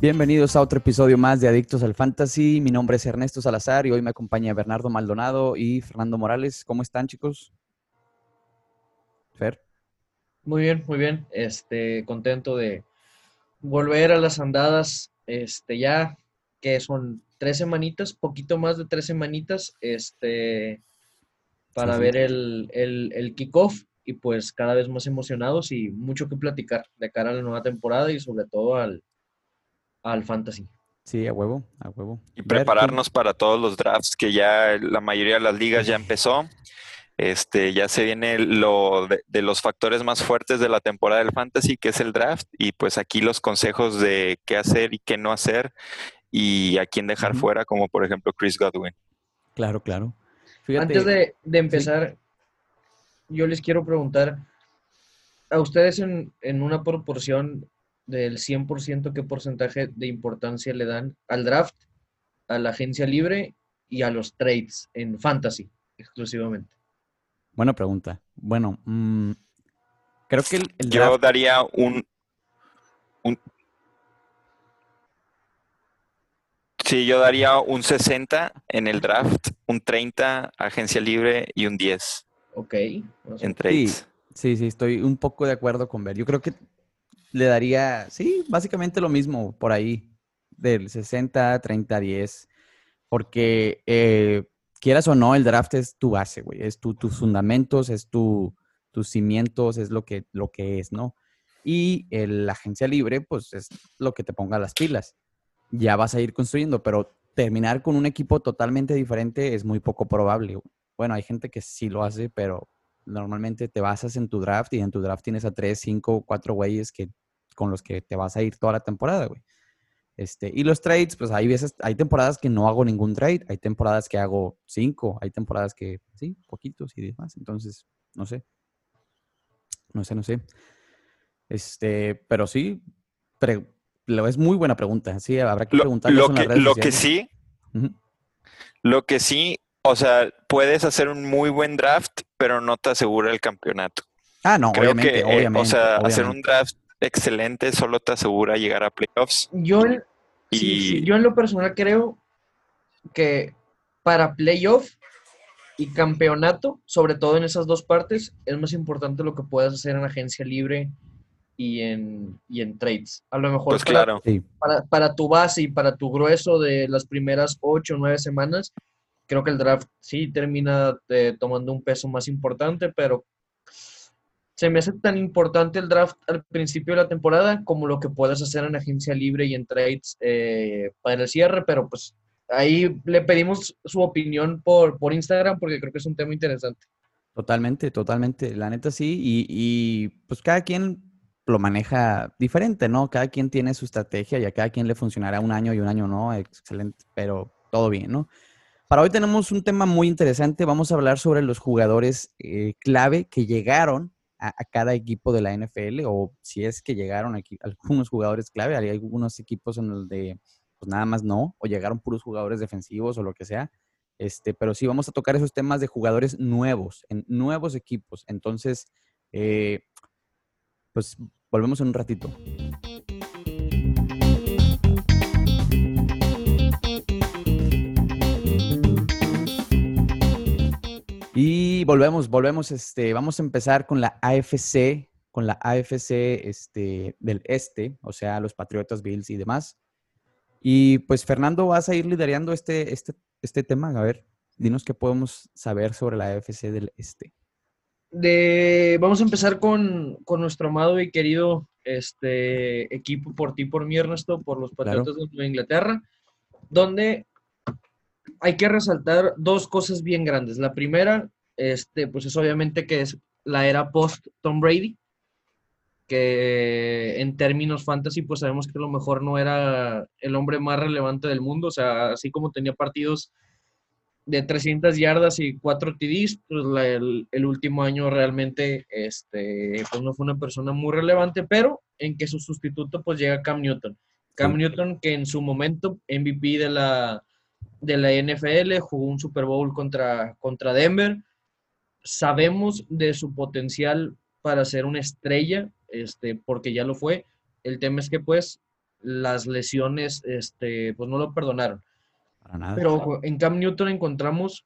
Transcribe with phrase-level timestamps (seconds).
[0.00, 2.62] Bienvenidos a otro episodio más de Adictos al Fantasy.
[2.62, 6.64] Mi nombre es Ernesto Salazar y hoy me acompaña Bernardo Maldonado y Fernando Morales.
[6.64, 7.52] ¿Cómo están, chicos?
[9.34, 9.60] Fer.
[10.42, 11.26] Muy bien, muy bien.
[11.32, 12.82] Este, contento de
[13.60, 15.12] volver a las andadas.
[15.26, 16.16] Este, ya
[16.62, 20.80] que son tres semanitas, poquito más de tres semanitas, este,
[21.74, 26.36] para ver el, el, el kickoff y pues cada vez más emocionados y mucho que
[26.36, 29.02] platicar de cara a la nueva temporada y sobre todo al,
[30.02, 30.68] al fantasy.
[31.04, 32.20] Sí, a huevo, a huevo.
[32.36, 36.48] Y prepararnos para todos los drafts que ya la mayoría de las ligas ya empezó.
[37.16, 41.76] Este, ya se viene lo de, los factores más fuertes de la temporada del fantasy,
[41.76, 45.30] que es el draft, y pues aquí los consejos de qué hacer y qué no
[45.30, 45.72] hacer
[46.30, 48.94] y a quién dejar fuera, como por ejemplo Chris Godwin.
[49.54, 50.14] Claro, claro.
[50.78, 52.16] Antes de, empezar,
[53.28, 54.38] yo les quiero preguntar,
[55.50, 57.68] a ustedes en, en una proporción
[58.10, 61.74] del 100%, ¿qué porcentaje de importancia le dan al draft,
[62.48, 63.54] a la agencia libre
[63.88, 66.74] y a los trades en fantasy exclusivamente?
[67.52, 68.20] Buena pregunta.
[68.34, 69.32] Bueno, mm,
[70.28, 72.04] creo que el, el Yo daría un,
[73.22, 73.38] un...
[76.84, 82.26] Sí, yo daría un 60 en el draft, un 30 agencia libre y un 10.
[82.54, 82.74] Ok.
[83.40, 84.08] En trades.
[84.34, 86.16] Sí, sí, estoy un poco de acuerdo con Ver.
[86.16, 86.52] Yo creo que
[87.32, 90.10] le daría, sí, básicamente lo mismo por ahí,
[90.50, 92.48] del 60, 30, 10,
[93.08, 94.44] porque eh,
[94.80, 98.54] quieras o no, el draft es tu base, güey, es tu, tus fundamentos, es tu,
[98.90, 101.14] tus cimientos, es lo que, lo que es, ¿no?
[101.62, 105.14] Y la agencia libre, pues es lo que te ponga las pilas.
[105.70, 110.08] Ya vas a ir construyendo, pero terminar con un equipo totalmente diferente es muy poco
[110.08, 110.58] probable.
[110.96, 112.68] Bueno, hay gente que sí lo hace, pero
[113.04, 116.54] normalmente te basas en tu draft y en tu draft tienes a tres, cinco, cuatro
[116.54, 117.10] güeyes que
[117.54, 119.42] con los que te vas a ir toda la temporada, güey.
[120.16, 123.56] Este, y los trades, pues hay veces, hay temporadas que no hago ningún trade, hay
[123.56, 127.36] temporadas que hago cinco, hay temporadas que sí, poquitos y demás.
[127.38, 128.44] Entonces, no sé.
[129.94, 130.40] No sé, no sé.
[131.48, 132.82] Este, pero sí,
[133.40, 135.18] es muy buena pregunta.
[135.20, 136.12] Sí, habrá que preguntar.
[136.12, 137.28] Lo, que, lo que sí,
[138.82, 143.32] lo que sí, o sea, puedes hacer un muy buen draft, pero no te asegura
[143.32, 144.02] el campeonato.
[144.44, 148.84] Ah, no, Creo que, eh, o sea, hacer un draft excelente solo te asegura llegar
[148.84, 149.48] a playoffs.
[149.52, 150.04] Yo en,
[150.50, 151.02] y...
[151.04, 152.18] yo en lo personal creo
[153.14, 153.54] que
[154.02, 154.90] para playoff
[155.78, 159.96] y campeonato, sobre todo en esas dos partes, es más importante lo que puedas hacer
[159.96, 160.90] en agencia libre
[161.56, 163.24] y en, y en trades.
[163.30, 164.22] A lo mejor pues claro.
[164.58, 168.72] para, para, tu base y para tu grueso de las primeras ocho o nueve semanas,
[169.26, 173.24] creo que el draft sí termina eh, tomando un peso más importante, pero
[174.60, 178.10] se me hace tan importante el draft al principio de la temporada como lo que
[178.10, 182.14] puedas hacer en agencia libre y en trades eh, para el cierre, pero pues
[182.46, 186.86] ahí le pedimos su opinión por, por Instagram porque creo que es un tema interesante.
[187.34, 188.54] Totalmente, totalmente.
[188.54, 191.04] La neta sí, y, y pues cada quien
[191.46, 193.08] lo maneja diferente, ¿no?
[193.08, 195.88] Cada quien tiene su estrategia y a cada quien le funcionará un año y un
[195.88, 198.28] año no, excelente, pero todo bien, ¿no?
[198.88, 203.24] Para hoy tenemos un tema muy interesante, vamos a hablar sobre los jugadores eh, clave
[203.24, 208.08] que llegaron a, cada equipo de la NFL o si es que llegaron aquí algunos
[208.08, 210.40] jugadores clave, hay algunos equipos en los de
[210.78, 213.70] pues nada más no, o llegaron puros jugadores defensivos o lo que sea.
[214.18, 218.24] Este, pero sí vamos a tocar esos temas de jugadores nuevos, en nuevos equipos.
[218.26, 218.86] Entonces,
[219.32, 219.80] eh,
[220.92, 221.16] pues
[221.50, 222.30] volvemos en un ratito.
[231.90, 236.12] Volvemos, volvemos, este, vamos a empezar con la AFC, con la AFC
[236.46, 239.76] este, del Este, o sea, los Patriotas, Bills y demás.
[240.60, 243.88] Y pues Fernando, vas a ir liderando este, este, este tema.
[243.88, 244.24] A ver,
[244.56, 247.34] dinos qué podemos saber sobre la AFC del Este.
[248.12, 253.84] De, vamos a empezar con, con, nuestro amado y querido este, equipo por ti, por
[253.84, 256.02] mí, Ernesto, por los Patriotas de Nueva Inglaterra,
[256.68, 257.26] donde
[258.38, 260.56] hay que resaltar dos cosas bien grandes.
[260.58, 261.28] La primera,
[261.60, 264.96] este, pues es obviamente que es la era post Tom Brady,
[266.06, 270.80] que en términos fantasy, pues sabemos que a lo mejor no era el hombre más
[270.80, 273.30] relevante del mundo, o sea, así como tenía partidos
[274.24, 276.64] de 300 yardas y 4 TDs, pues
[277.30, 282.26] el, último año realmente este, pues no fue una persona muy relevante, pero en que
[282.26, 283.98] su sustituto pues llega Cam Newton.
[284.34, 287.22] Cam Newton que en su momento MVP de la,
[287.82, 291.18] de la NFL, jugó un Super Bowl contra, contra Denver.
[292.02, 297.26] Sabemos de su potencial para ser una estrella, este, porque ya lo fue.
[297.62, 298.60] El tema es que pues
[299.00, 301.82] las lesiones, este, pues no lo perdonaron.
[302.42, 302.74] Para nada.
[302.74, 304.64] Pero en Cam Newton encontramos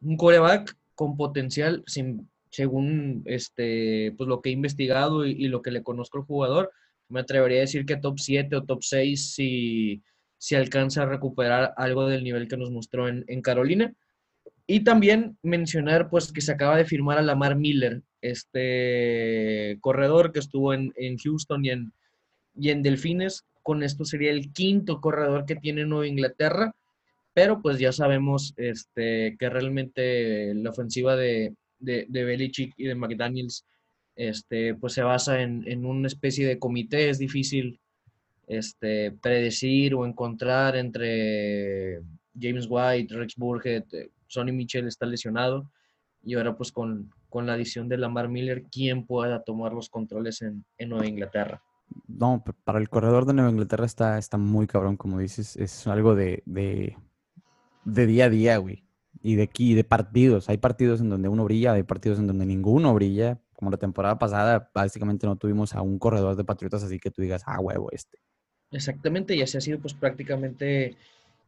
[0.00, 5.62] un coreback con potencial, sin, según este, pues lo que he investigado y, y, lo
[5.62, 6.70] que le conozco al jugador,
[7.08, 10.02] me atrevería a decir que top 7 o top 6 si,
[10.38, 13.94] si alcanza a recuperar algo del nivel que nos mostró en, en Carolina.
[14.66, 20.38] Y también mencionar pues que se acaba de firmar a Lamar Miller, este corredor que
[20.38, 21.92] estuvo en, en Houston y en,
[22.54, 23.44] y en Delfines.
[23.62, 26.74] Con esto sería el quinto corredor que tiene Nueva Inglaterra,
[27.34, 32.94] pero pues ya sabemos este, que realmente la ofensiva de, de, de Belichick y de
[32.94, 33.64] McDaniels
[34.14, 37.08] este, pues se basa en, en, una especie de comité.
[37.08, 37.80] Es difícil
[38.46, 42.00] este, predecir o encontrar entre
[42.38, 43.86] James White, Rex Burgett,
[44.32, 45.68] Sonny Mitchell está lesionado
[46.24, 50.40] y ahora pues con, con la adición de Lamar Miller, ¿quién pueda tomar los controles
[50.40, 51.62] en, en, Nueva Inglaterra?
[52.06, 56.14] No, para el corredor de Nueva Inglaterra está, está muy cabrón, como dices, es algo
[56.14, 56.96] de, de,
[57.84, 58.84] de día a día, güey.
[59.20, 60.48] Y de aquí, de partidos.
[60.48, 63.38] Hay partidos en donde uno brilla, hay partidos en donde ninguno brilla.
[63.52, 67.22] Como la temporada pasada, básicamente no tuvimos a un corredor de Patriotas, así que tú
[67.22, 68.18] digas, ah, huevo, este.
[68.72, 70.96] Exactamente, y así ha sido pues prácticamente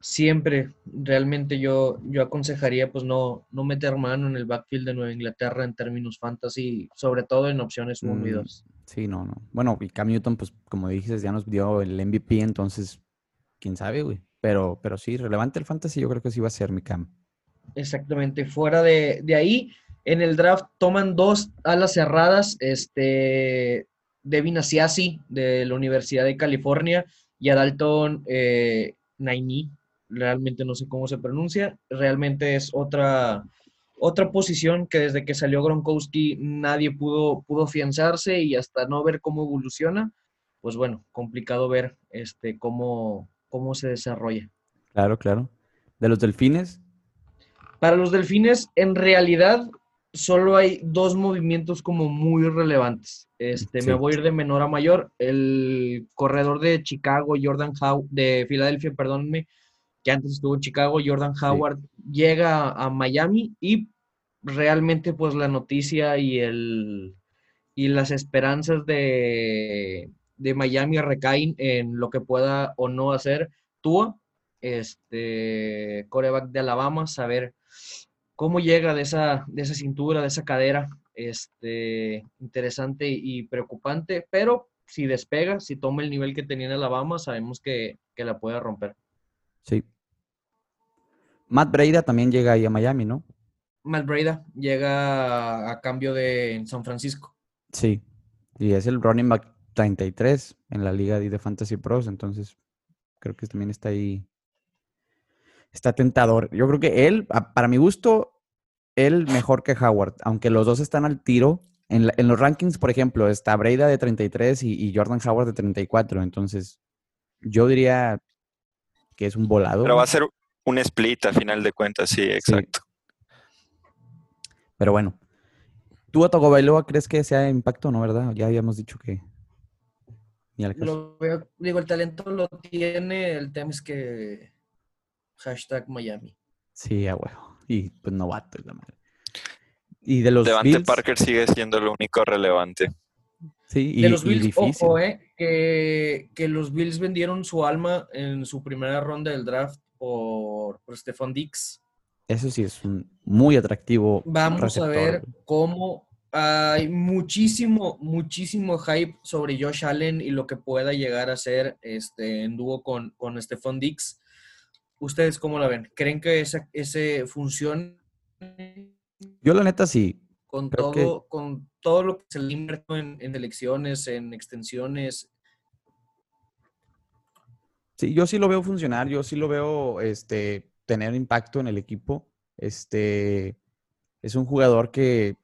[0.05, 0.69] siempre.
[0.85, 5.65] Realmente yo, yo aconsejaría pues no, no meter mano en el backfield de Nueva Inglaterra
[5.65, 8.65] en términos fantasy, sobre todo en opciones 1 mm, y 2.
[8.85, 9.33] Sí, no, no.
[9.53, 13.01] Bueno, y Cam Newton, pues como dices, ya nos dio el MVP, entonces,
[13.59, 14.21] quién sabe, güey.
[14.43, 17.11] Pero, pero sí, relevante el fantasy, yo creo que sí va a ser mi Cam.
[17.75, 18.45] Exactamente.
[18.45, 19.73] Fuera de, de ahí,
[20.05, 23.89] en el draft toman dos alas cerradas, este,
[24.23, 27.07] Devin Asiasi de la Universidad de California
[27.39, 29.71] y a Dalton eh, Naini,
[30.15, 33.45] realmente no sé cómo se pronuncia, realmente es otra,
[33.99, 39.21] otra posición que desde que salió Gronkowski nadie pudo, pudo afianzarse y hasta no ver
[39.21, 40.13] cómo evoluciona,
[40.61, 44.49] pues bueno, complicado ver este, cómo, cómo se desarrolla.
[44.93, 45.51] Claro, claro.
[45.99, 46.81] ¿De los delfines?
[47.81, 49.69] Para los delfines, en realidad,
[50.13, 53.29] solo hay dos movimientos como muy relevantes.
[53.39, 53.89] Este, sí.
[53.89, 55.11] Me voy a ir de menor a mayor.
[55.19, 59.49] El corredor de Chicago, Jordan Howe, de Filadelfia, perdónenme,
[60.05, 61.89] que antes estuvo en Chicago, Jordan Howard, sí.
[62.13, 63.89] llega a Miami y
[64.43, 67.17] realmente pues la noticia y, el,
[67.75, 74.17] y las esperanzas de, de Miami recaen en lo que pueda o no hacer Tua,
[74.61, 77.55] este coreback de Alabama, saber
[78.37, 84.69] cómo llega de esa, de esa cintura, de esa cadera, este, interesante y preocupante, pero
[84.87, 88.61] si despega, si toma el nivel que tenía en Alabama, sabemos que, que la puede
[88.61, 88.95] romper.
[89.63, 89.83] Sí.
[91.55, 93.23] Matt Breida también llega ahí a Miami, ¿no?
[93.85, 97.37] Matt Breida llega a cambio de San Francisco.
[97.73, 98.03] Sí,
[98.59, 102.59] y es el running back 33 en la liga de Fantasy Pros, entonces
[103.21, 104.27] creo que también está ahí.
[105.71, 106.51] Está tentador.
[106.51, 108.43] Yo creo que él, para mi gusto,
[108.97, 111.63] él mejor que Howard, aunque los dos están al tiro.
[111.89, 115.47] En, la, en los rankings, por ejemplo, está Breida de 33 y, y, Jordan Howard
[115.47, 116.21] de 34.
[116.21, 116.81] Entonces,
[117.41, 118.19] yo diría
[119.15, 119.85] que es un volado.
[119.85, 120.25] Pero va a ser
[120.65, 122.81] un split a final de cuentas, sí, exacto.
[122.83, 122.95] Sí.
[124.77, 125.19] Pero bueno,
[126.11, 128.33] ¿tú a Bailoa crees que sea impacto no, verdad?
[128.35, 129.23] Ya habíamos dicho que.
[130.57, 130.85] Ni al caso.
[130.85, 134.53] Lo veo, digo, el talento lo tiene, el tema es que.
[135.37, 136.37] Hashtag Miami.
[136.73, 137.59] Sí, a huevo.
[137.67, 138.95] Y pues novato es la madre.
[140.01, 142.89] Y de los Devante Bills, Parker sigue siendo lo único relevante.
[143.67, 144.87] Sí, y, de los Bills, y difícil.
[144.87, 149.81] ojo, eh, que, que los Bills vendieron su alma en su primera ronda del draft
[150.05, 151.81] por, por Stefan Dix.
[152.29, 154.23] Eso sí es un muy atractivo.
[154.27, 154.91] Vamos receptor.
[154.91, 161.31] a ver cómo hay muchísimo, muchísimo hype sobre Josh Allen y lo que pueda llegar
[161.31, 164.21] a ser este, en dúo con, con Stefan Dix.
[165.01, 165.91] ¿Ustedes cómo la ven?
[165.95, 167.97] ¿Creen que ese, ese funcione?
[169.41, 170.21] Yo la neta sí.
[170.47, 171.29] Con todo, que...
[171.29, 175.31] con todo lo que se le invirtió en, en elecciones, en extensiones,
[177.97, 181.79] Sí, yo sí lo veo funcionar, yo sí lo veo este, tener impacto en el
[181.79, 182.29] equipo.
[182.57, 183.57] Este
[184.23, 185.37] es un jugador que,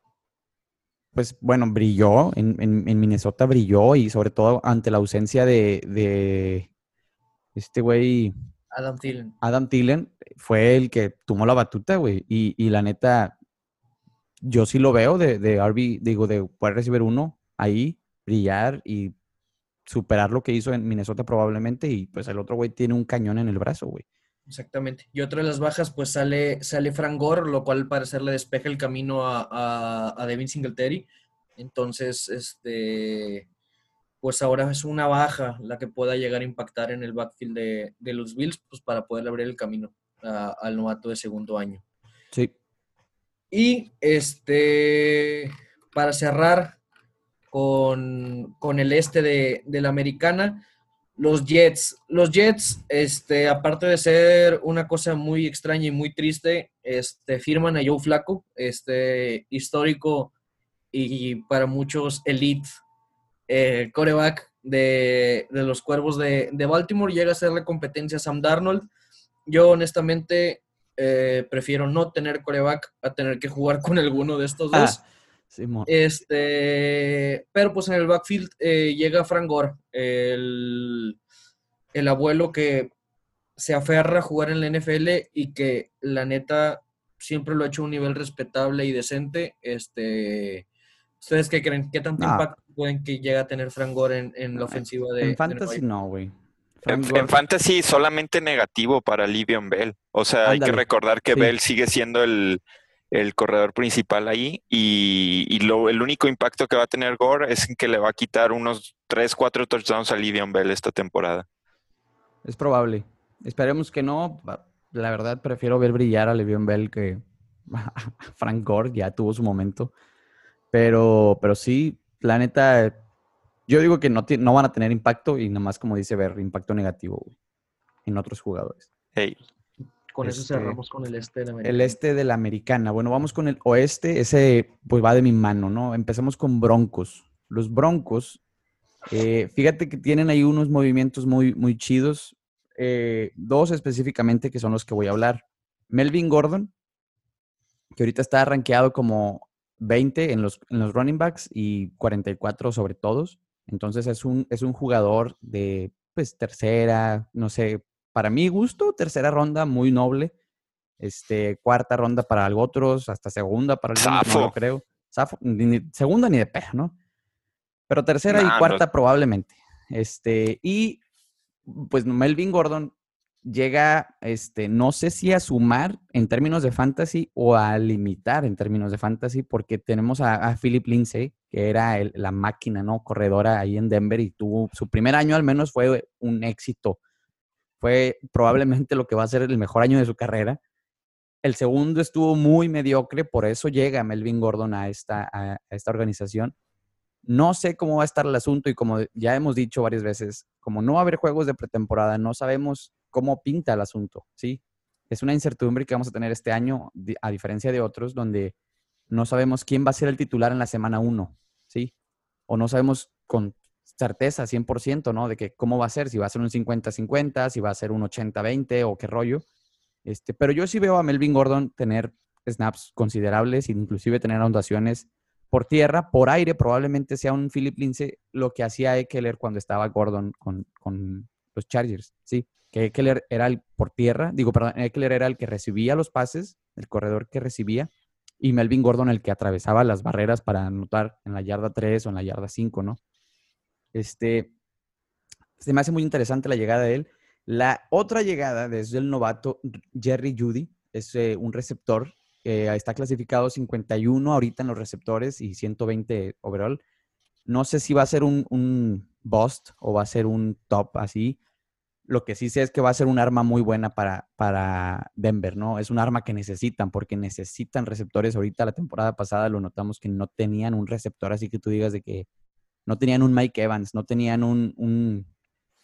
[1.13, 5.83] pues bueno, brilló en, en, en Minnesota, brilló y sobre todo ante la ausencia de,
[5.87, 6.71] de
[7.55, 8.35] este güey.
[8.71, 9.35] Adam Thielen.
[9.41, 12.25] Adam Thielen fue el que tomó la batuta, güey.
[12.29, 13.39] Y, y, la neta,
[14.41, 19.15] yo sí lo veo de, de RB, digo, de poder recibir uno ahí, brillar y
[19.91, 23.39] superar lo que hizo en Minnesota probablemente y pues el otro güey tiene un cañón
[23.39, 24.05] en el brazo, güey.
[24.47, 25.09] Exactamente.
[25.13, 28.31] Y otra de las bajas, pues sale, sale Frank Gore, lo cual al parecer le
[28.33, 31.07] despeja el camino a, a, a Devin Singletary.
[31.57, 33.49] Entonces, este,
[34.21, 37.95] pues ahora es una baja la que pueda llegar a impactar en el backfield de,
[37.99, 39.93] de los Bills, pues para poder abrir el camino
[40.23, 41.83] a- al novato de segundo año.
[42.31, 42.53] Sí.
[43.51, 45.51] Y este,
[45.93, 46.80] para cerrar
[47.51, 50.67] con, con el este de, de la americana,
[51.17, 51.97] los Jets.
[52.09, 57.77] Los Jets, este, aparte de ser una cosa muy extraña y muy triste, este, firman
[57.77, 60.33] a Joe Flaco, este, histórico
[60.91, 62.69] y para muchos elite
[63.49, 67.13] eh, coreback de, de los Cuervos de, de Baltimore.
[67.13, 68.89] Llega a ser la competencia a Sam Darnold.
[69.45, 70.63] Yo honestamente
[70.97, 75.01] eh, prefiero no tener coreback a tener que jugar con alguno de estos dos.
[75.01, 75.07] Ah,
[75.51, 75.85] Simón.
[75.89, 81.19] Este, pero pues en el backfield eh, llega Frank Gore, el,
[81.93, 82.91] el abuelo que
[83.57, 86.83] se aferra a jugar en la NFL y que la neta
[87.19, 89.57] siempre lo ha hecho a un nivel respetable y decente.
[89.61, 90.69] Este,
[91.21, 91.91] ¿Ustedes qué creen?
[91.91, 92.33] ¿Qué tanto No.
[92.33, 95.37] impacto pueden que llegue a tener Frank Gore en, en la ofensiva de, de En
[95.37, 96.31] Fantasy no, güey.
[96.83, 99.97] En, en Fantasy solamente negativo para Livion Bell.
[100.13, 101.41] O sea, hay que recordar que Sí.
[101.41, 102.63] Bell sigue siendo el,
[103.11, 107.53] el corredor principal ahí y, y lo, el único impacto que va a tener Gore
[107.53, 111.49] es que le va a quitar unos 3, 4 touchdowns a Livion Bell esta temporada.
[112.45, 113.05] Es probable.
[113.45, 114.43] Esperemos que no.
[114.93, 117.19] La verdad, prefiero ver brillar a Le'Veon Bell que
[118.37, 118.93] Frank Gore.
[118.93, 119.93] Ya tuvo su momento.
[120.71, 122.95] Pero, pero sí, la neta,
[123.67, 124.25] yo digo que no,
[124.55, 127.37] van a tener impacto y nada más, como dice Ver, impacto negativo güey,
[128.05, 128.91] en otros jugadores.
[129.15, 129.37] Hey,
[130.21, 131.85] Con eso Este, cerramos con el este de la El americana.
[131.85, 132.91] este de la americana.
[132.91, 134.21] Bueno, vamos con el oeste.
[134.21, 135.95] Ese pues va de mi mano, ¿no?
[135.95, 137.25] Empezamos con Broncos.
[137.49, 138.43] Los Broncos,
[139.11, 142.37] eh, fíjate que tienen ahí unos movimientos muy, muy chidos.
[142.77, 145.45] Eh, dos específicamente que son los que voy a hablar.
[145.89, 146.73] Melvin Gordon,
[147.97, 149.49] que ahorita está rankeado como
[149.79, 153.41] 20 en los, en los running backs y 44 sobre todos.
[153.67, 159.31] Entonces es un, es un jugador de pues tercera, no sé, para mi gusto, tercera
[159.31, 160.33] ronda, muy noble.
[160.99, 164.53] Este, cuarta ronda para algo otros, hasta segunda para algunos, no lo Zafo.
[164.53, 164.85] creo.
[165.13, 166.99] Zafo, ni- segunda ni de pedo, ¿no?
[167.89, 168.59] Pero tercera Nah, y no.
[168.59, 169.55] cuarta probablemente.
[169.89, 171.01] Este, y
[171.89, 172.95] pues Melvin Gordon
[173.43, 178.55] llega, este, no sé si a sumar en términos de fantasy o a limitar en
[178.55, 183.03] términos de fantasy, porque tenemos a, a Philip Lindsay, que era el- la máquina, ¿no?
[183.03, 186.99] Corredora ahí en Denver y tuvo su primer año al menos fue un éxito.
[187.81, 190.61] Fue probablemente lo que va a ser el mejor año de su carrera.
[191.43, 196.55] El segundo estuvo muy mediocre, por eso llega Melvin Gordon a esta, a- esta organización.
[197.23, 200.47] No sé cómo va a estar el asunto y como ya hemos dicho varias veces,
[200.61, 204.63] como no va a haber juegos de pretemporada, no sabemos cómo pinta el asunto, ¿sí?
[205.11, 208.55] Es una incertidumbre que vamos a tener este año, a diferencia de otros, donde
[209.09, 211.37] no sabemos quién va a ser el titular en la semana 1,
[211.69, 211.95] ¿sí?
[212.47, 213.55] O no sabemos con
[214.01, 215.29] certeza 100%, ¿no?
[215.29, 217.75] De que cómo va a ser, si va a ser un 50-50, si va a
[217.75, 219.41] ser un 80-20 o qué rollo.
[220.05, 222.13] Este, pero yo sí veo a Melvin Gordon tener
[222.47, 225.07] snaps considerables, inclusive tener anotaciones
[225.51, 229.87] por tierra, por aire, probablemente sea un Philip Lindsay lo que hacía Eckler cuando estaba
[229.89, 232.47] Gordon con, con los Chargers, ¿sí?
[232.71, 236.57] Que Eckler era el por tierra, digo, perdón, Eckler era el que recibía los pases,
[236.77, 237.91] el corredor que recibía,
[238.39, 242.09] y Melvin Gordon el que atravesaba las barreras para anotar en la yarda 3 o
[242.09, 242.97] en la yarda 5, ¿no?
[243.93, 244.53] Este,
[245.59, 247.09] se me hace muy interesante la llegada de él.
[247.45, 249.61] La otra llegada desde el novato
[250.01, 255.55] Jerry Judy, es eh, un receptor que está clasificado 51 ahorita en los receptores y
[255.55, 256.81] 120 overall.
[257.45, 260.97] No sé si va a ser un, un bust o va a ser un top
[260.97, 261.39] así.
[262.05, 265.13] Lo que sí sé es que va a ser un arma muy buena para, para
[265.15, 265.79] Denver, ¿no?
[265.79, 268.35] Es un arma que necesitan porque necesitan receptores.
[268.35, 271.93] Ahorita la temporada pasada lo notamos que no tenían un receptor, así que tú digas
[271.93, 272.27] de que
[272.87, 275.27] no tenían un Mike Evans, no tenían un, un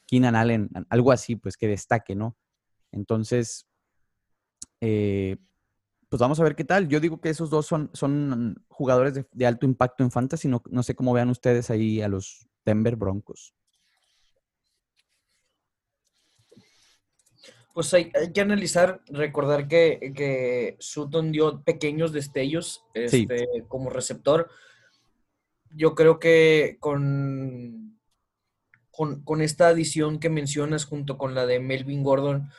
[0.06, 2.36] Keenan Allen, algo así, pues que destaque, ¿no?
[2.92, 3.66] Entonces,
[4.80, 5.36] eh,
[6.08, 6.88] pues vamos a ver qué tal.
[6.88, 10.48] Yo digo que esos dos son, son jugadores de, de alto impacto en fantasy.
[10.48, 13.54] No, no sé cómo vean ustedes ahí a los Denver Broncos.
[17.74, 23.26] Pues hay, hay que analizar, recordar que, que Sutton dio pequeños destellos Sí.
[23.28, 24.48] este, como receptor.
[25.70, 27.98] Yo creo que con,
[28.90, 32.50] con, esta adición que mencionas junto con la de Melvin Gordon,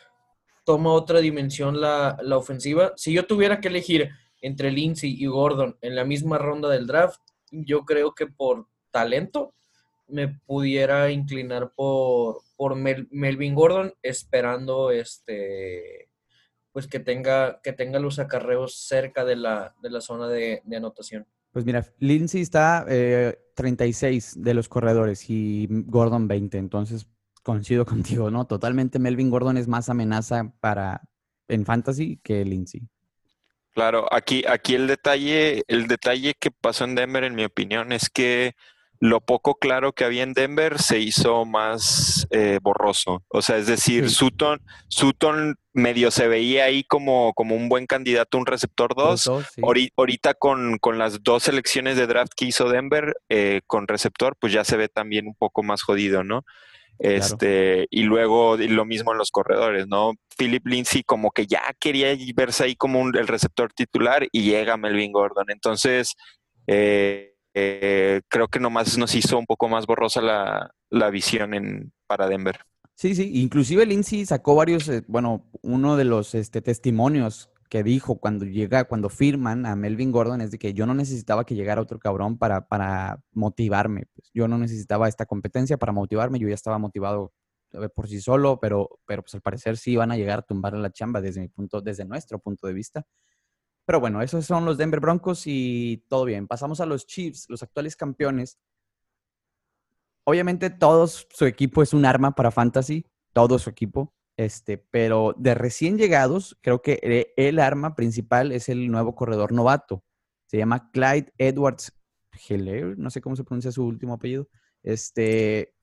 [0.66, 2.94] toma otra dimensión la, la ofensiva.
[2.96, 4.10] Si yo tuviera que elegir
[4.42, 7.22] entre Lindsay y Gordon en la misma ronda del draft,
[7.52, 9.54] yo creo que por talento
[10.08, 16.10] me pudiera inclinar por, por Mel- Melvin Gordon, esperando este
[16.72, 21.26] pues que tenga, que tenga los acarreos cerca de la, de la zona de anotación.
[21.58, 26.60] Pues mira, Lindsay está eh, 36 de los corredores y Gordon 20.
[26.60, 27.08] Entonces,
[27.42, 28.46] coincido contigo, ¿no?
[28.46, 31.02] Totalmente Melvin Gordon es más amenaza para
[31.48, 32.88] en fantasy que Lindsay.
[33.72, 38.12] Claro, aquí, aquí el detalle, el detalle que pasó en Denver, en mi opinión, es
[38.12, 38.54] que
[39.00, 43.24] lo poco claro que había en Denver se hizo más eh, borroso.
[43.30, 48.38] O sea, es decir, Sutton, Sutton medio se veía ahí como, como un buen candidato,
[48.38, 49.32] un receptor 2.
[49.98, 54.64] Ahorita con, las dos selecciones de draft que hizo Denver eh, con receptor, pues ya
[54.64, 56.44] se ve también un poco más jodido, ¿no?
[57.00, 60.14] Este, y luego lo mismo en los corredores, ¿no?
[60.36, 64.78] Philip Lindsay como que ya quería verse ahí como un, el receptor titular y llega
[64.78, 65.46] Melvin Gordon.
[65.50, 66.16] Entonces,
[66.66, 72.28] eh, eh, creo que nomás nos hizo un poco más borrosa la, visión en, para
[72.28, 72.60] Denver.
[72.94, 78.20] Sí, sí, inclusive Lindsay sacó varios, eh, bueno, uno de los este, testimonios que dijo
[78.20, 81.82] cuando llega, cuando firman a Melvin Gordon es de que yo no necesitaba que llegara
[81.82, 84.06] otro cabrón para, para motivarme.
[84.14, 87.34] Pues, yo no necesitaba esta competencia para motivarme, yo ya estaba motivado
[87.96, 90.92] por sí solo, pero, pero pues al parecer sí van a llegar a tumbar la
[90.92, 93.04] chamba desde mi punto, desde nuestro punto de vista.
[93.88, 96.46] Pero bueno, esos son los Denver Broncos y todo bien.
[96.46, 98.60] Pasamos a los Chiefs, los actuales campeones.
[100.26, 104.14] Obviamente todos su equipo es un arma para fantasy, todo su equipo.
[104.36, 109.54] Este, pero de recién llegados, creo que e, el arma principal es el nuevo corredor
[109.54, 110.04] novato.
[110.48, 111.94] Se llama Clyde Edwards
[112.50, 114.50] Heller, no sé cómo se pronuncia su último apellido.
[114.84, 115.74] Este,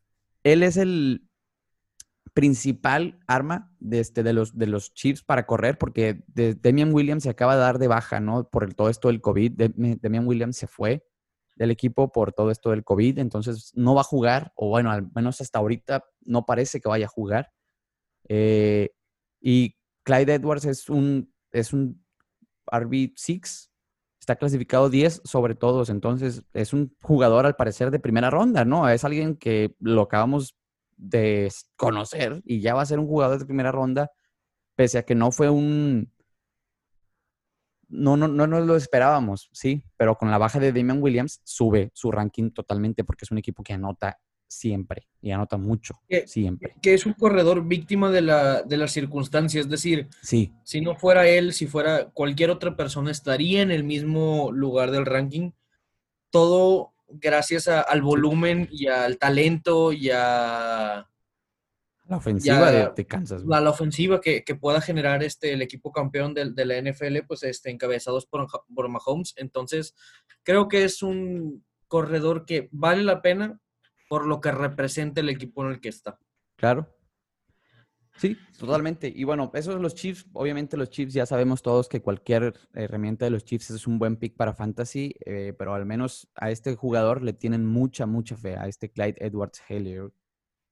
[0.42, 1.26] él es el
[2.33, 7.31] principal arma de, este, de, los, de los Chiefs para correr, porque Demian Williams se
[7.31, 8.49] acaba de dar de baja, ¿no?
[8.49, 9.52] Por el, todo esto del COVID.
[9.52, 11.04] Demian Williams se fue
[11.57, 15.09] del equipo por todo esto del COVID, entonces no va a jugar, o bueno, al
[15.14, 17.52] menos hasta ahorita no parece que vaya a jugar.
[18.28, 18.90] Eh,
[19.40, 22.04] y Clyde Edwards es un, es un
[22.66, 23.71] RB6,
[24.19, 28.89] está clasificado 10 sobre todos, entonces es un jugador al parecer de primera ronda, ¿no?
[28.89, 30.56] Es alguien que lo acabamos
[30.97, 34.11] de conocer y ya va a ser un jugador de primera ronda,
[34.75, 36.13] pese a que no fue un...
[37.89, 41.91] No, no, no nos lo esperábamos, sí, pero con la baja de Damian Williams sube
[41.95, 45.95] su ranking totalmente porque es un equipo que anota siempre y anota mucho,
[46.26, 46.75] siempre.
[46.80, 50.52] Que es un corredor víctima de, la, de las circunstancias, es decir, sí.
[50.65, 55.07] si no fuera él, si fuera cualquier otra persona, estaría en el mismo lugar del
[55.07, 55.52] ranking.
[56.30, 61.09] Todo gracias al volumen y al talento y a...
[62.07, 63.45] La ofensiva de, Kansas.
[63.50, 67.71] A la ofensiva que, pueda generar este, el equipo campeón de, la NFL, pues este,
[67.71, 69.33] encabezados por, por Mahomes.
[69.37, 69.95] Entonces,
[70.43, 73.59] creo que es un corredor que vale la pena
[74.09, 76.19] por lo que representa el equipo en el que está.
[76.57, 76.95] Claro.
[78.17, 79.13] Sí, totalmente.
[79.15, 83.33] Y bueno, esos los Chiefs, obviamente los Chiefs ya sabemos todos que cualquier herramienta de
[83.33, 87.23] los Chiefs es un buen pick para fantasy, eh, pero al menos a este jugador
[87.23, 90.13] le tienen mucha, mucha fe, a este Clyde Edwards Hellier.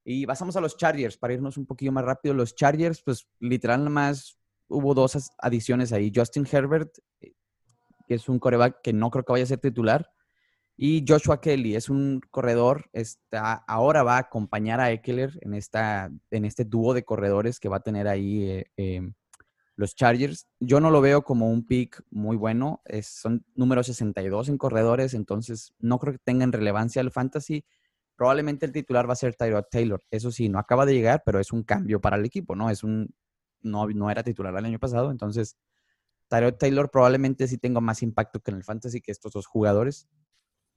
[0.04, 2.34] Y pasamos a los Chargers, para irnos un poquillo más rápido.
[2.34, 6.12] Los Chargers, pues literal más hubo dos adiciones ahí.
[6.14, 7.34] Justin Herbert, eh,
[8.06, 10.12] que es un coreback que no creo que vaya a ser titular,
[10.76, 16.10] y Joshua Kelly es un corredor, está, ahora va a acompañar a Eckler en, esta,
[16.30, 19.12] en este dúo de corredores que va a tener ahí eh, em,
[19.76, 20.48] los Chargers.
[20.60, 25.14] Yo no lo veo como un pick muy bueno, es, son número 62 en corredores,
[25.14, 27.64] entonces no creo que tengan relevancia el fantasy.
[28.16, 30.02] Probablemente el titular va a ser Tyrod Taylor.
[30.10, 32.70] Eso sí, no acaba de llegar, pero es un cambio para el equipo, ¿no?
[32.70, 33.14] Es un,
[33.62, 35.56] no, no era titular el año pasado, entonces
[36.28, 40.08] Tyrod Taylor probablemente sí tenga más impacto que en el fantasy que estos dos jugadores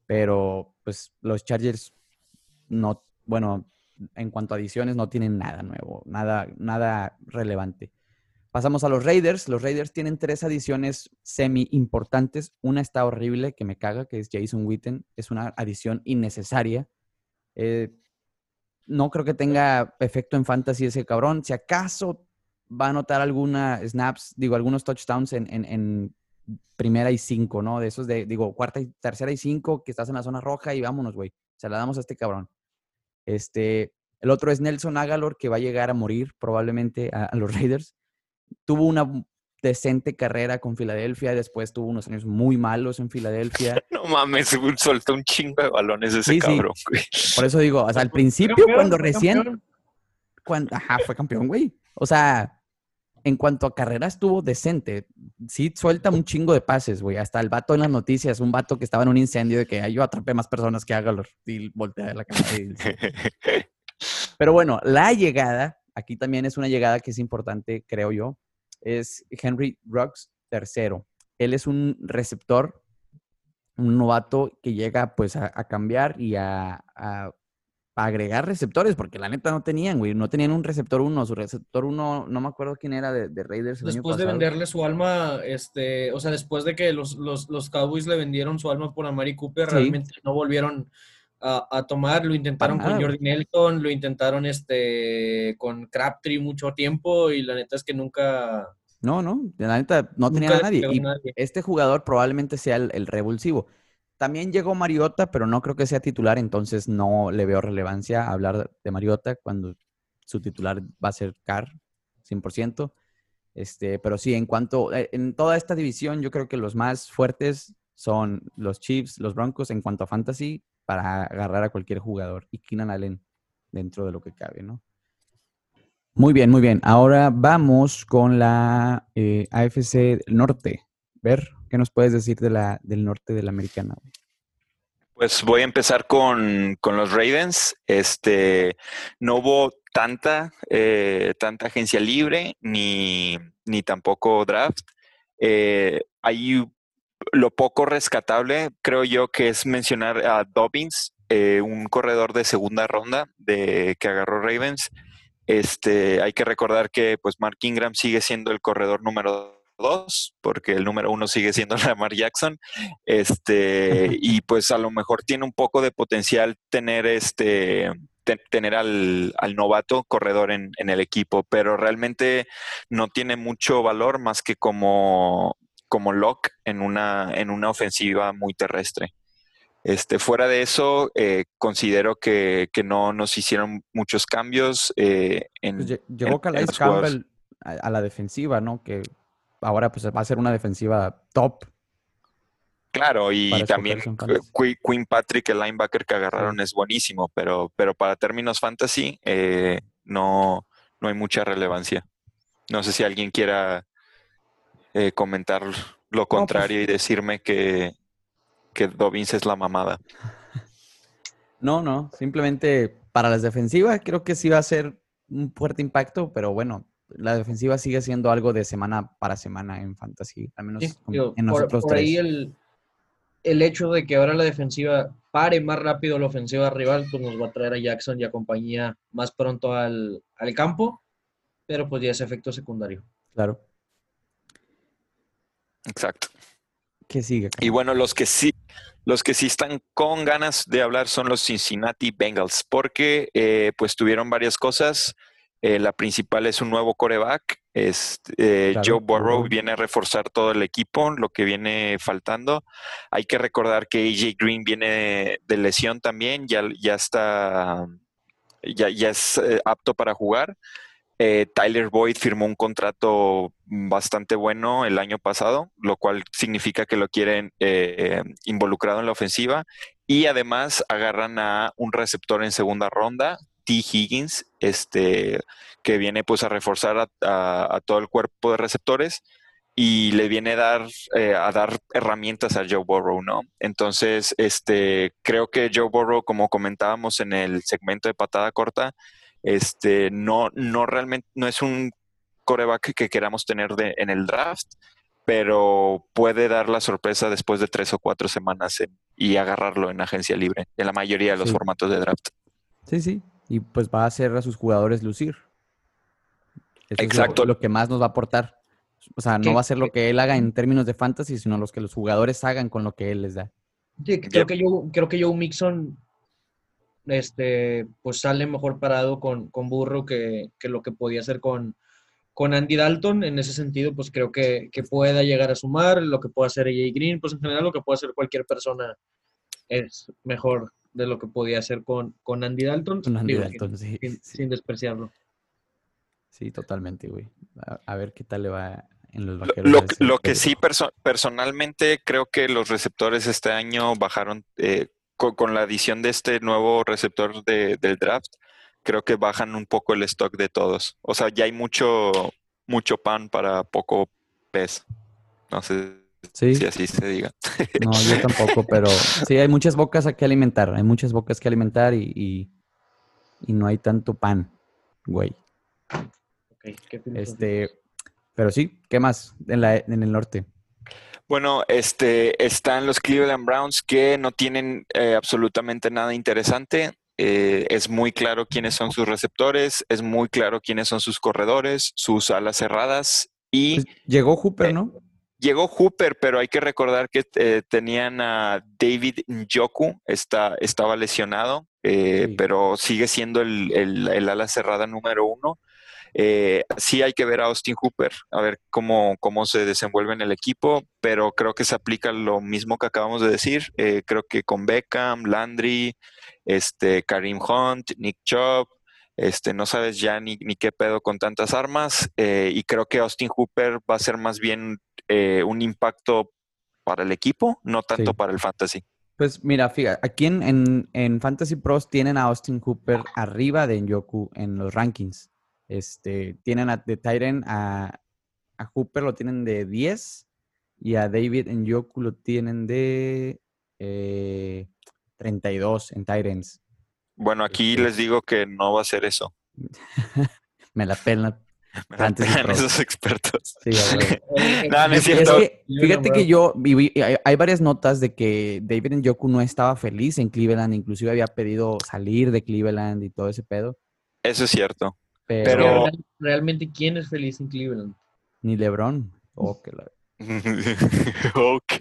[0.05, 1.93] pero pues los Chargers
[2.67, 3.69] no, bueno,
[4.15, 7.91] en cuanto a adiciones no tienen nada nuevo, nada, nada relevante.
[8.51, 9.49] Pasamos a los Raiders.
[9.49, 12.53] Los Raiders tienen tres adiciones semi importantes.
[12.61, 15.05] Una está horrible, que me caga, que es Jason Witten.
[15.17, 16.87] Es una adición innecesaria.
[17.55, 17.93] Eh,
[18.85, 21.43] no creo que tenga efecto en fantasy ese cabrón.
[21.43, 22.25] Si acaso
[22.71, 26.15] va a anotar alguna snaps, digo, algunos touchdowns en, en
[26.75, 27.79] primera y cinco, ¿no?
[27.79, 30.73] De esos de, digo, cuarta y tercera y cinco, que estás en la zona roja
[30.73, 31.33] y vámonos, güey.
[31.55, 32.49] Se la damos a este cabrón.
[33.25, 37.53] Este, el otro es Nelson Agalor, que va a llegar a morir probablemente a, los
[37.55, 37.95] Raiders.
[38.65, 39.25] Tuvo una
[39.61, 43.81] decente carrera con Filadelfia, después tuvo unos años muy malos en Filadelfia.
[43.89, 47.01] No mames, soltó un chingo de balones ese cabrón, güey.
[47.35, 49.63] Por eso digo, o sea, al principio, cuando recién.
[50.45, 51.75] Cuando, ajá, fue campeón, güey.
[51.95, 52.61] O sea,
[53.25, 55.07] en cuanto a carrera estuvo decente.
[55.49, 57.17] Sí, suelta un chingo de pases, güey.
[57.17, 59.91] Hasta el vato en las noticias, un vato que estaba en un incendio de que
[59.91, 61.13] yo atrapé más personas que haga
[61.45, 62.47] y voltea la cámara.
[64.37, 68.37] Pero bueno, la llegada, aquí también es una llegada que es importante, creo yo,
[68.81, 71.07] es Henry Ruggs tercero.
[71.39, 72.85] Él es un receptor
[73.77, 76.83] un novato que llega pues a, cambiar y a,
[77.95, 81.85] agregar receptores, porque la neta no tenían, güey, no tenían un receptor uno, su receptor
[81.85, 83.81] uno, no me acuerdo quién era de, Raiders.
[83.81, 87.15] después de venderle su alma, este, o sea, después de que los,
[87.71, 90.89] Cowboys le vendieron su alma por Amari Cooper, realmente no volvieron
[91.41, 97.43] a, tomar, lo intentaron con Jordi Nelson, lo intentaron este, con Crabtree mucho tiempo y
[97.43, 98.67] la neta es que nunca...
[99.01, 100.87] No, no, la neta no tenía a nadie.
[100.91, 101.01] Y
[101.35, 103.67] este jugador probablemente sea el, revulsivo.
[104.25, 108.71] También llegó Mariota, pero no creo que sea titular, entonces no le veo relevancia hablar
[108.83, 109.75] de Mariota cuando
[110.25, 111.71] su titular va a ser Carr,
[112.27, 112.91] 100%.
[113.53, 117.11] Este, pero sí, en cuanto, eh, en toda esta división, yo creo que los más
[117.11, 122.47] fuertes son los Chiefs, los Broncos en cuanto a fantasy, para agarrar a cualquier jugador.
[122.49, 123.23] Y Keenan Allen
[123.71, 124.81] dentro de lo que cabe, ¿no?
[126.15, 126.81] Muy bien, muy bien.
[126.81, 130.81] Ahora vamos con la eh, AFC Norte.
[131.21, 133.95] Ver, ¿qué nos puedes decir de la, del norte de la americana?
[135.13, 137.75] Pues voy a empezar con, los Ravens.
[137.87, 138.75] Este,
[139.19, 144.81] no hubo tanta, eh, tanta agencia libre ni, ni tampoco draft.
[145.39, 146.65] Eh, hay
[147.31, 152.87] lo poco rescatable, creo yo, que es mencionar a Dobbins, eh, un corredor de segunda
[152.87, 154.91] ronda de, que agarró Ravens.
[155.47, 160.73] Este, hay que recordar que pues Mark Ingram sigue siendo el corredor número dos, porque
[160.73, 162.57] el número uno sigue siendo Lamar Jackson.
[163.05, 167.91] Este, y pues a lo mejor tiene un poco de potencial tener este
[168.49, 172.47] tener al, novato corredor en, en, el equipo, pero realmente
[172.89, 175.57] no tiene mucho valor más que como
[175.87, 179.13] como lock en una, en una ofensiva muy terrestre.
[179.83, 184.91] Este, fuera de eso, eh, considero que, no nos hicieron muchos cambios.
[184.95, 187.25] Eh, en, pues llegó Calais Campbell
[187.61, 188.81] a, la defensiva, ¿no?
[188.83, 189.03] Que
[189.65, 191.65] ahora pues va a ser una defensiva top.
[192.91, 193.99] Claro, y también
[194.81, 200.65] Queen Patrick, el linebacker que agarraron, es buenísimo, pero, pero para términos fantasy eh, no,
[201.01, 202.05] no hay mucha relevancia.
[202.71, 203.85] No sé si alguien quiera
[204.93, 207.95] eh, comentar lo pues contrario y decirme que,
[208.73, 209.99] que Dobbins es la mamada.
[211.59, 214.97] No, no, simplemente para las defensivas creo que sí va a ser
[215.29, 219.95] un fuerte impacto, pero bueno, la defensiva sigue siendo algo de semana para semana en
[219.95, 222.55] fantasy, al menos en nosotros por, ahí el,
[223.43, 227.39] el, hecho de que ahora la defensiva pare más rápido la ofensiva rival, pues nos
[227.39, 231.03] va a traer a Jackson y a compañía más pronto al, al campo,
[231.65, 233.03] pero pues ya es efecto secundario.
[233.33, 233.61] Claro.
[235.85, 236.29] Exacto.
[237.07, 237.49] ¿Qué sigue?
[237.59, 238.51] Y bueno, los que sí,
[239.05, 243.95] los que sí están con ganas de hablar son los Cincinnati Bengals, porque eh, pues
[243.95, 245.15] tuvieron varias cosas.
[245.65, 247.59] Eh, la principal es un nuevo coreback.
[247.73, 252.63] Es, eh, Joe Burrow viene a reforzar todo el equipo, lo que viene faltando.
[253.09, 257.87] Hay que recordar que AJ Green viene de lesión también, ya, ya está,
[258.61, 260.55] ya, ya es apto para jugar.
[261.17, 266.97] Eh, Tyler Boyd firmó un contrato bastante bueno el año pasado, lo cual significa que
[266.97, 269.65] lo quieren eh, involucrado en la ofensiva.
[270.05, 273.73] Y además agarran a un receptor en segunda ronda, T.
[273.73, 275.41] Higgins, este,
[275.83, 279.23] que viene pues a reforzar a, todo el cuerpo de receptores
[279.75, 283.41] y le viene a dar, eh, a dar herramientas a Joe Burrow, ¿no?
[283.59, 288.93] Entonces, este, creo que Joe Burrow, como comentábamos en el segmento de patada corta,
[289.43, 291.91] este, no, no realmente, no es un
[292.45, 294.67] coreback que queramos tener de, en el draft,
[295.25, 298.77] pero puede dar la sorpresa después de tres o cuatro semanas
[299.15, 302.29] y agarrarlo en agencia libre, en la mayoría de los formatos de draft.
[302.87, 305.35] Sí, sí, y pues va a hacer a sus jugadores lucir.
[306.89, 307.43] Exacto.
[307.43, 308.61] Es lo, que más nos va a aportar.
[309.15, 311.57] O sea, no va a ser lo que él haga en términos de fantasy, sino
[311.57, 313.51] los que los jugadores hagan con lo que él les da.
[314.03, 315.97] Sí, creo, que yo, creo que Joe Mixon
[317.05, 321.75] este, pues sale mejor parado con, Burro que, lo que podía hacer con,
[322.33, 323.23] con Andy Dalton.
[323.23, 326.93] En ese sentido, pues creo que, pueda llegar a sumar lo que pueda hacer AJ
[326.93, 328.95] Green, pues en general lo que pueda hacer cualquier persona
[329.69, 333.03] es mejor de lo que podía hacer con, con Andy Dalton.
[334.21, 335.11] sin, despreciarlo.
[336.29, 337.27] Sí, totalmente, güey.
[337.85, 339.99] A, ver qué tal le va en los vaqueros.
[339.99, 340.55] Lo, que sí,
[341.03, 346.83] personalmente, creo que los receptores este año bajaron eh, con, la adición de este nuevo
[346.83, 348.33] receptor de, del draft,
[348.83, 350.97] creo que bajan un poco el stock de todos.
[351.01, 352.11] O sea, ya hay mucho,
[352.67, 354.09] mucho pan para poco
[354.51, 354.85] pez.
[355.51, 356.04] No sé
[356.35, 357.31] si así se diga.
[357.81, 360.73] No, yo tampoco, pero sí, hay muchas bocas a que alimentar.
[360.75, 362.51] Hay muchas bocas que alimentar y,
[363.47, 364.51] y, no hay tanto pan,
[365.05, 365.33] güey.
[367.13, 367.69] este,
[368.33, 370.45] pero sí, ¿qué más en, la, en el norte?
[371.27, 376.91] Bueno, este, están los Cleveland Browns que no tienen eh, absolutamente nada interesante.
[377.17, 381.93] Eh, es muy claro quiénes son sus receptores, es muy claro quiénes son sus corredores,
[381.95, 383.75] sus alas cerradas y...
[383.75, 384.91] Pues llegó Hooper, Eh, ¿no?
[385.37, 391.67] Llegó Hooper, pero hay que recordar que eh, tenían a David Njoku, está, estaba lesionado,
[391.83, 392.35] eh, Sí.
[392.37, 395.59] pero sigue siendo el, el- el ala cerrada número uno.
[396.17, 400.21] Eh, sí hay que ver a Austin Hooper, a ver cómo, cómo se desenvuelve en
[400.21, 403.73] el equipo, pero creo que se aplica lo mismo que acabamos de decir.
[403.75, 405.93] Eh, creo que con Beckham, Landry,
[406.45, 408.67] este, Karim Hunt, Nick Chubb,
[409.17, 412.99] este, no sabes ya ni, ni qué pedo con tantas armas, eh, y creo que
[412.99, 416.31] Austin Hooper va a ser más bien eh, un impacto
[416.83, 418.15] para el equipo, no tanto Sí.
[418.17, 418.83] para el fantasy.
[419.17, 423.79] Pues mira, fíjate, aquí en, en, en Fantasy Pros tienen a Austin Hooper arriba de
[423.81, 425.31] Njoku en los rankings.
[425.69, 428.01] Este, tienen a, de Tyren a,
[428.57, 430.27] a Hooper lo tienen de 10
[430.79, 433.39] y a David Njoku lo tienen de
[433.79, 434.67] eh,
[435.17, 436.61] 32 en Tyrens.
[437.15, 439.33] Bueno, aquí Este- les digo que no va a ser eso.
[440.73, 441.39] Me la pelan.
[441.89, 443.55] Me la pelan esos expertos.
[443.63, 443.71] Sí.
[444.69, 445.37] No, no es Es cierto.
[445.37, 449.75] que, fíjate que yo viví, hay, hay varias notas de que David Njoku no estaba
[449.75, 453.77] feliz en Cleveland, inclusive había pedido salir de Cleveland y todo ese pedo.
[454.23, 454.97] Eso es cierto.
[455.27, 457.93] Pero, Pero- Real- Realmente, ¿quién es feliz en Cleveland?
[458.41, 459.11] ni LeBron.
[459.35, 459.91] Oh, que la-
[461.35, 461.73] Ok.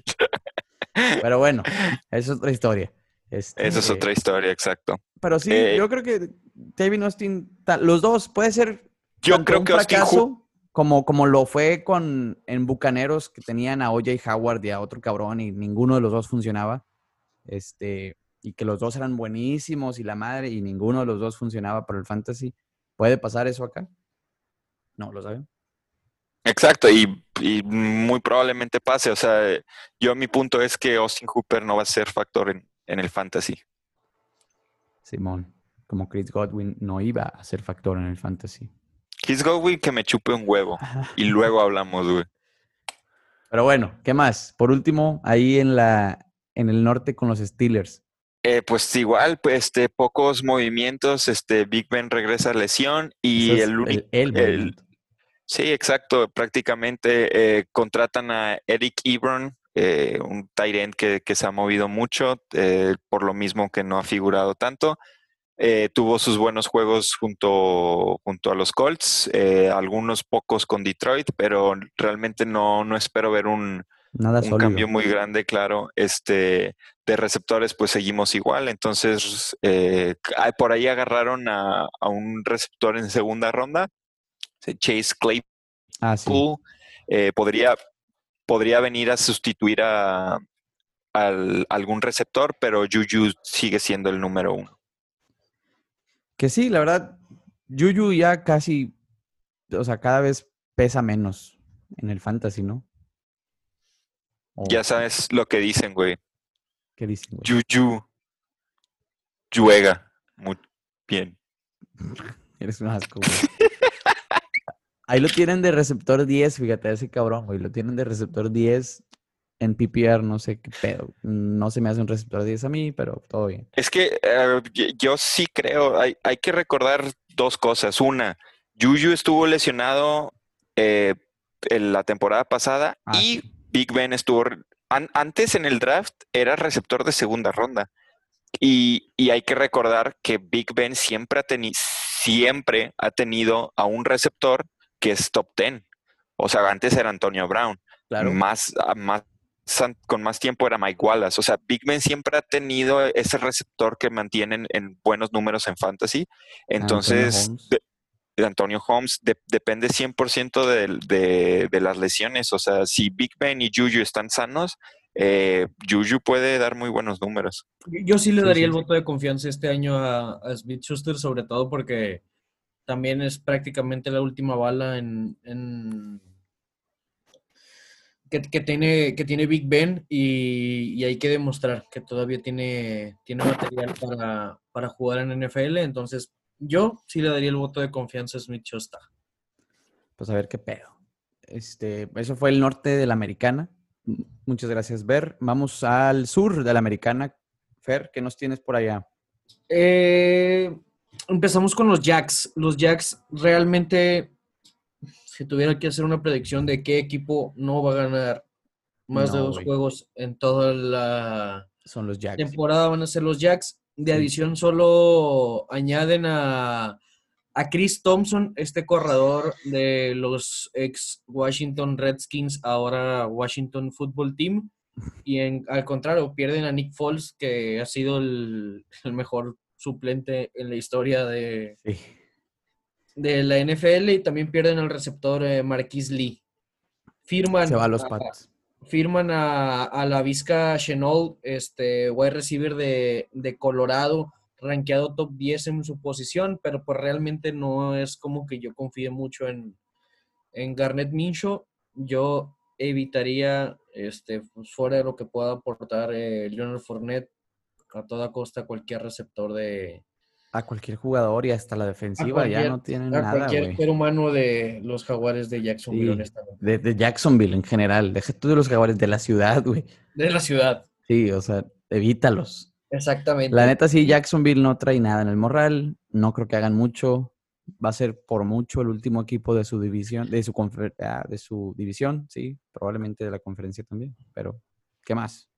[1.23, 1.63] Pero bueno,
[2.11, 2.93] esa es otra historia.
[3.31, 5.01] Este, Esa es otra historia, exacto.
[5.25, 7.49] Pero sí, Eh, yo creo que David Austin,
[7.81, 8.91] los dos, puede ser
[9.23, 13.41] Yo tanto creo un que Austin fracaso como, como lo fue con en Bucaneros, que
[13.41, 16.85] tenían a OJ Howard y a otro cabrón y ninguno de los dos funcionaba.
[17.47, 21.39] Este, y que los dos eran buenísimos y la madre, y ninguno de los dos
[21.39, 22.55] funcionaba para el fantasy.
[22.95, 23.89] ¿Puede pasar eso acá?
[24.99, 25.49] No, lo saben.
[26.45, 29.11] Exacto, y, y muy probablemente pase.
[29.11, 29.59] O sea,
[29.99, 33.09] yo mi punto es que Austin Hooper no va a ser factor en, en el
[33.09, 33.59] fantasy.
[35.05, 35.55] Simón,
[35.87, 38.69] como Chris Godwin no iba a ser factor en el fantasy.
[39.23, 40.79] Chris Godwin que me chupe un huevo.
[41.17, 42.25] Y luego hablamos, güey.
[43.51, 44.55] Pero bueno, ¿qué más?
[44.59, 46.19] Por último, ahí en la
[46.55, 48.03] en el norte con los Steelers.
[48.43, 51.29] Eh, pues igual, pues este, pocos movimientos.
[51.29, 54.09] Este, Big Ben regresa a lesión y es el único.
[54.13, 54.75] el.
[55.47, 56.29] Sí, exacto.
[56.29, 62.43] Prácticamente eh, contratan a Eric Ebron, eh, un end que, que se ha movido mucho,
[62.53, 64.97] eh, por lo mismo que no ha figurado tanto.
[65.57, 69.31] Eh, tuvo sus buenos juegos junto, junto a los Colts,
[69.73, 75.05] algunos pocos con Detroit, pero realmente no, no espero ver un, Nada un cambio muy
[75.05, 75.89] grande, claro.
[75.95, 76.75] Este,
[77.07, 78.69] de receptores, pues seguimos igual.
[78.69, 79.57] Entonces,
[80.37, 83.89] ah, por ahí agarraron a, a un receptor en segunda ronda,
[84.79, 85.55] Chase Claypool
[86.01, 86.31] Ah, sí.
[87.07, 87.75] Eh, podría,
[88.47, 90.39] podría venir a sustituir a,
[91.13, 94.79] al- algún receptor, pero Juju sigue siendo el número uno.
[96.37, 97.19] Que sí, la verdad,
[97.71, 98.93] Juju ya casi,
[99.71, 101.59] o sea, cada vez pesa menos
[101.97, 102.85] en el fantasy, ¿no?
[104.69, 106.17] Ya sabes lo que dicen, güey.
[106.97, 107.39] ¿Qué dicen?
[107.39, 107.63] güey?
[107.69, 108.05] Juju
[109.55, 110.59] juega muy
[111.09, 111.39] bien.
[112.61, 113.71] Eres un asco, güey.
[115.07, 117.59] Ahí lo tienen de receptor 10, fíjate, ese cabrón, güey.
[117.59, 119.03] Lo tienen de receptor 10
[119.61, 121.15] en PPR, no sé qué pedo.
[121.23, 123.69] No se me hace un receptor 10 a mí, pero todo bien.
[123.73, 124.63] Es que eh,
[124.99, 127.05] yo sí creo, hay, hay que recordar
[127.37, 128.01] dos cosas.
[128.01, 128.39] Una,
[128.81, 130.33] Juju estuvo lesionado
[130.77, 131.15] eh,
[131.71, 133.53] en la temporada pasada Ah, y sí.
[133.71, 134.45] Big Ben estuvo,
[134.89, 137.91] an- antes en el draft era receptor de segunda ronda.
[138.61, 143.85] Y, y hay que recordar que Big Ben siempre ha, teni- siempre ha tenido a
[143.85, 144.65] un receptor
[145.05, 145.83] que es top 10.
[146.37, 147.79] O sea, antes era Antonio Brown.
[148.09, 148.33] Claro.
[148.33, 149.23] Más, a- más,
[149.67, 151.39] san- con más tiempo era Mike Wallace.
[151.41, 155.77] O sea, Big Ben siempre ha tenido ese receptor que mantienen en buenos números en
[155.77, 156.27] fantasy.
[156.69, 157.69] Entonces, Holmes.
[157.69, 157.79] de,
[158.37, 162.53] de Antonio Holmes de- depende 100% de, de, de las lesiones.
[162.55, 164.77] O sea, si Big Ben y Juju están sanos,
[165.15, 167.67] eh, Juju puede dar muy buenos números.
[167.87, 168.79] Yo sí le daría sí, el sí.
[168.79, 172.23] voto de confianza este año a, a Smith Schuster, sobre todo porque
[172.85, 176.21] también es prácticamente la última bala en, en-
[178.31, 183.19] que, que tiene, que tiene Big Ben y, y hay que demostrar que todavía tiene,
[183.25, 185.79] tiene material para, para jugar en NFL.
[185.79, 189.01] Entonces, yo sí le daría el voto de confianza a Smith Schuster.
[190.17, 190.89] Pues a ver qué pedo.
[191.43, 193.71] Este, eso fue el norte de la americana.
[194.47, 195.37] Muchas gracias, Ver.
[195.41, 197.37] Vamos al sur de la americana.
[197.81, 199.07] Fer, ¿qué nos tienes por allá?
[199.69, 200.75] Eh,
[201.29, 202.53] empezamos con los Jacks.
[202.57, 204.33] Los Jacks realmente,
[205.27, 208.45] si tuviera que hacer una predicción de qué equipo no va a ganar
[209.09, 212.37] Más de dos juegos en toda la Son los Jacks.
[212.39, 213.79] temporada van a ser los Jacks.
[213.97, 214.19] De Sí.
[214.19, 216.99] adición solo añaden a,
[217.55, 224.71] a Chris Thompson, este corredor de los ex Washington Redskins, ahora Washington Football Team.
[225.25, 230.51] Y en, al contrario, pierden a Nick Foles, que ha sido el, el mejor suplente
[230.55, 231.97] en la historia de, Sí.
[233.15, 234.09] de la NFL.
[234.11, 236.43] Y también pierden al receptor eh, Marquise Lee.
[237.23, 238.51] Firman Se va a los Pats.
[238.87, 245.67] firman a, a la Vizca Chenault, este wide receiver de, de Colorado, rankeado top 10
[245.69, 249.77] en su posición, pero pues realmente no es como que yo confíe mucho en,
[250.53, 251.65] en Garnett Minshew.
[251.95, 254.43] Yo evitaría, este,
[254.75, 257.31] fuera de lo que pueda aportar eh, Leonard Fournette,
[257.95, 260.05] a toda costa cualquier receptor de
[260.53, 264.31] A cualquier jugador y hasta la defensiva ya no tienen a nada, cualquier ser humano
[264.33, 266.11] de los jaguares de Jacksonville, Sí.
[266.13, 266.57] honestamente.
[266.65, 268.13] De, de Jacksonville en general.
[268.13, 269.85] Deja tú de los jaguares de la ciudad, güey.
[270.15, 272.73] De la ciudad, Sí, o sea, evítalos.
[272.91, 273.55] exactamente.
[273.55, 275.97] La neta, sí, Jacksonville no trae nada en el morral.
[276.11, 277.33] No creo que hagan mucho.
[277.85, 281.25] Va a ser por mucho el último equipo de su división, de su, confer- ah,
[281.29, 284.15] de su división, sí, probablemente de la conferencia también.
[284.35, 284.61] Pero,
[285.05, 285.49] ¿qué más?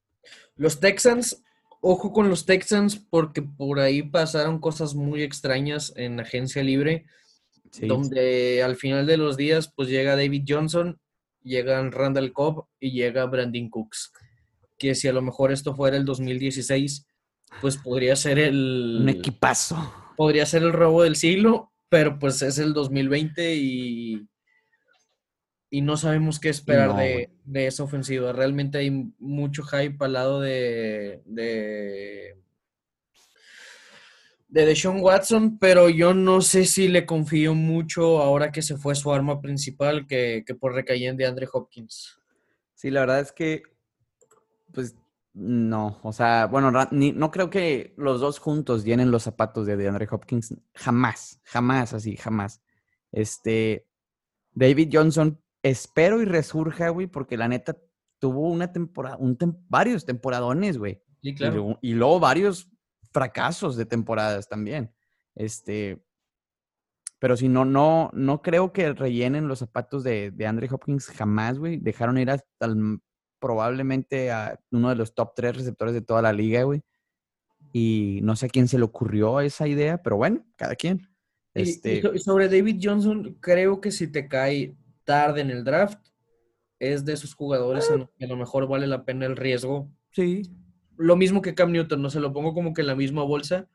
[0.54, 1.42] Los Texans,
[1.80, 7.06] ojo con los Texans porque por ahí pasaron cosas muy extrañas en agencia libre,
[7.70, 10.98] Sí, donde al final de los días pues llega David Johnson,
[11.42, 14.12] llegan Randall Cobb y llega Brandon Cooks,
[14.78, 17.06] que si a lo mejor esto fuera el 2016,
[17.60, 19.92] pues podría ser el un equipazo.
[20.16, 24.26] podría ser el robo del siglo, pero pues es el 2020 y
[25.70, 28.32] y no sabemos qué esperar no, de, de esa ofensiva.
[28.32, 32.36] Realmente hay mucho hype al lado de, de,
[34.48, 38.94] de Deshaun Watson, pero yo no sé si le confío mucho ahora que se fue
[38.94, 42.18] su arma principal que, que por recaer de Andre Hopkins.
[42.74, 43.62] Sí, la verdad es que,
[44.72, 44.94] pues,
[45.34, 45.98] no.
[46.02, 50.06] O sea, bueno, ni- no creo que los dos juntos llenen los zapatos de DeAndre
[50.10, 50.54] Hopkins.
[50.74, 52.62] Jamás, jamás, así, jamás.
[53.12, 53.86] Este,
[54.52, 57.76] David Johnson, espero y resurja, güey, porque la neta
[58.18, 61.02] tuvo una temporada, un tem- varios temporadones, güey.
[61.22, 61.54] Sí, Y claro.
[61.56, 62.68] luego- Y, luego varios
[63.12, 64.92] fracasos de temporadas también.
[65.34, 66.02] Este,
[67.18, 71.58] pero si no, no, no creo que rellenen los zapatos de, de Andre Hopkins jamás,
[71.58, 71.78] güey.
[71.78, 73.00] Dejaron ir hasta el-
[73.38, 76.82] probablemente a uno de los top tres receptores de toda la liga, güey.
[77.72, 81.06] Y no sé a quién se le ocurrió esa idea, pero bueno, cada quien.
[81.54, 84.74] Y Este, y sobre David Johnson, creo que si te cae
[85.06, 86.06] tarde en el draft,
[86.78, 89.90] es de esos jugadores en los que a lo mejor vale la pena el riesgo
[90.10, 90.42] sí,
[90.96, 93.68] lo mismo que Cam Newton, no se lo pongo como que en la misma bolsa,